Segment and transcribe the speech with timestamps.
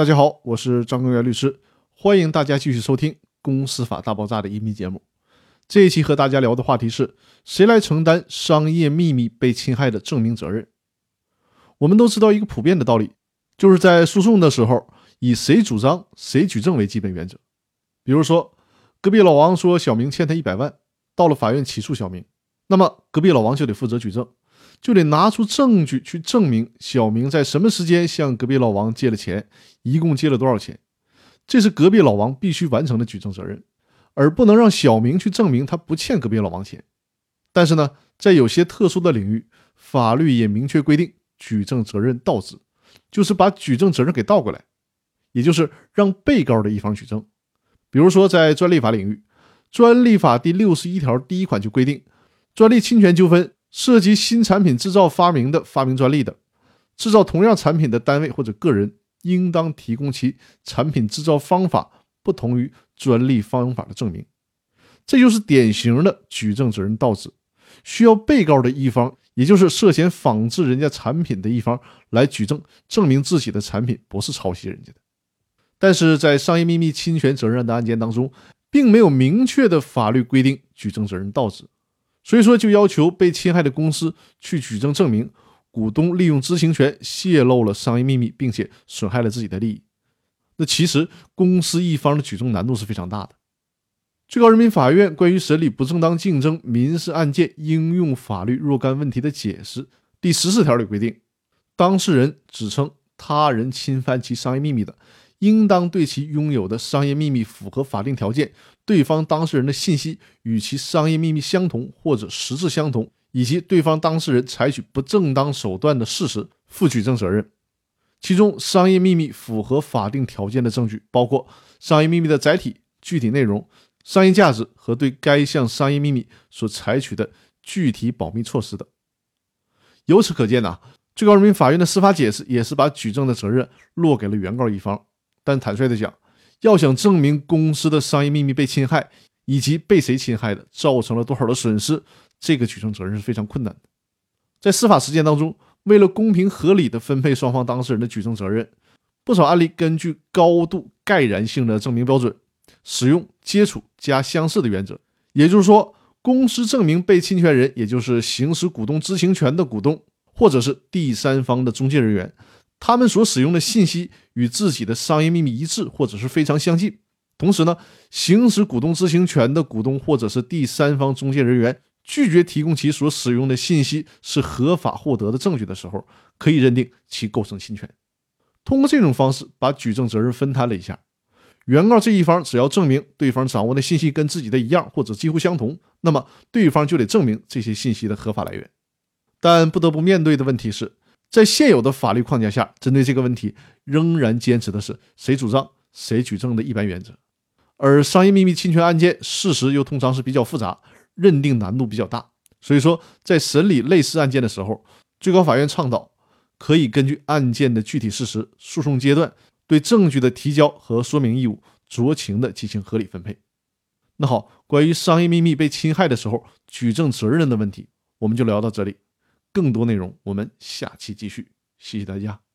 [0.00, 1.60] 大家好，我是张根源律师，
[1.92, 5.02] 欢迎大家继续收听《公司法大爆炸》的音频节目。
[5.68, 10.66] 这一期和大家聊的话题是谁来承担商业秘密被侵害的证明责任？
[11.76, 13.12] 我们都知道一个普遍的道理，
[13.58, 17.36] 就是在诉讼的时候以谁主张谁举证为基本原则。
[18.02, 18.56] 比如说，
[19.02, 20.76] 隔壁老王说小明欠他一百万，
[21.14, 22.24] 到了法院起诉小明，
[22.68, 24.26] 那么隔壁老王就得负责举证。
[24.80, 29.48] 就得拿出证据去证明小明在什么时间向隔壁老王借了钱，
[29.82, 30.78] 一共借了多少钱，
[31.46, 33.62] 这是隔壁老王必须完成的举证责任，
[34.14, 36.82] 而不能让小明去证明他不欠隔壁老王钱。
[37.52, 42.56] 但是呢，在有些特殊的领域，法律也明确规定举证责任倒置，
[43.10, 44.64] 就是把举证责任给倒过来，
[45.32, 47.26] 也就是让被告的一方举证。
[47.90, 49.22] 比如说在专利法领域，
[49.70, 52.02] 专利法第六十一条第一款就规定，
[52.54, 53.52] 专利侵权纠纷。
[53.70, 56.36] 涉及新产品制造发明的发明专利的，
[56.96, 61.90] 制造同样产品的单位或者个人，应当提供其产品制造方法
[62.22, 64.24] 不同于专利方法的证明。
[65.06, 67.30] 这就是典型的举证责任倒置，
[67.84, 74.98] 需要被告的一方，也就是涉嫌仿制人家产品的一方来举证，证明自己的产品不是抄袭人家的。
[75.78, 78.30] 但是在商业秘密侵权责任的案件当中，
[78.70, 81.64] 并没有明确的法律规定举证责任倒置。
[82.22, 85.30] 所以说，就要求被侵害的公司去举证证明
[85.70, 89.82] 股东利用知情权泄露了商业秘密，并且损害了自己的利益。
[90.56, 93.30] 那其实公司一方的举证难度是非常大的。
[94.28, 99.88] 最高人民法院关于审理不正当竞争民事案件应用法律若干问题的解释
[100.20, 101.20] 第十四条里规定，
[101.74, 104.96] 当事人指称他人侵犯其商业秘密的。
[105.40, 108.52] 应当对其拥有的商业秘密符合法定条件，
[108.86, 117.50] 对方当事人的信息与其商业秘密相同或者实质相同，以及对方当事人采取不正当手段的事实负举证责任。
[118.20, 123.66] 其中，商业秘密符合法定条件的证据包括商业秘密的载体、具体内容、
[124.04, 127.30] 商业价值和对该项商业秘密所采取的
[127.62, 128.86] 具体保密措施等。
[130.04, 130.80] 由此可见呐，
[131.16, 135.06] 最高人民法院的司法解释也是把举证的责任落给了原告一方。
[135.44, 136.12] 但坦率的讲，
[136.60, 139.10] 要想证明公司的商业秘密被侵害，
[139.46, 142.02] 以及被谁侵害的，造成了多少的损失，
[142.38, 143.80] 这个举证责任是非常困难的。
[144.60, 148.68] 在司法实践当中，为了公平合理的分配双方当事人的举证责任，
[149.24, 152.36] 不少案例根据高度盖然性的证明标准，
[152.84, 155.00] 使用接触加相似的原则，
[155.32, 160.02] 也就是说，公司证明被侵权人，也就是行使股东知情权的股东，
[160.34, 162.30] 或者是第三方的中介人员。
[162.80, 166.98] 他们所使用的信息与自己的商业秘密一致，或者是非常相近。
[167.36, 167.76] 同时呢，
[168.10, 176.06] 行使股东知情权的股东或者是第三方中介人员拒绝提供其所使用的信息是合法获得的证据的时候，
[176.38, 177.88] 可以认定其构成侵权。
[178.64, 180.98] 通过这种方式把举证责任分摊了一下，
[181.66, 188.70] 原告这一方只要证明对方掌握的信息跟自己的一样或者几乎相同，那么对方就得证明这些信息的合法来源。
[189.40, 190.92] 但不得不面对的问题是。
[191.30, 193.54] 在现有的法律框架下，针对这个问题，
[193.84, 197.14] 仍然坚持的是谁主张谁举证的一般原则。
[197.76, 200.80] 而商业秘密侵权案件事实又通常是比较复杂，
[201.14, 202.30] 认定难度比较大。
[202.60, 204.84] 所以说，在审理类似案件的时候，
[205.18, 206.10] 最高法院倡导
[206.58, 209.32] 可以根据案件的具体事实、诉讼阶段
[209.66, 213.38] 对证据的提交和说明义务酌情的进行合理分配。
[214.16, 218.96] 那好，关于商业秘密被侵害的时候举证责任的问题，我们就聊到这里。
[219.52, 221.52] 更多内容，我们下期继续。
[221.78, 222.49] 谢谢大家。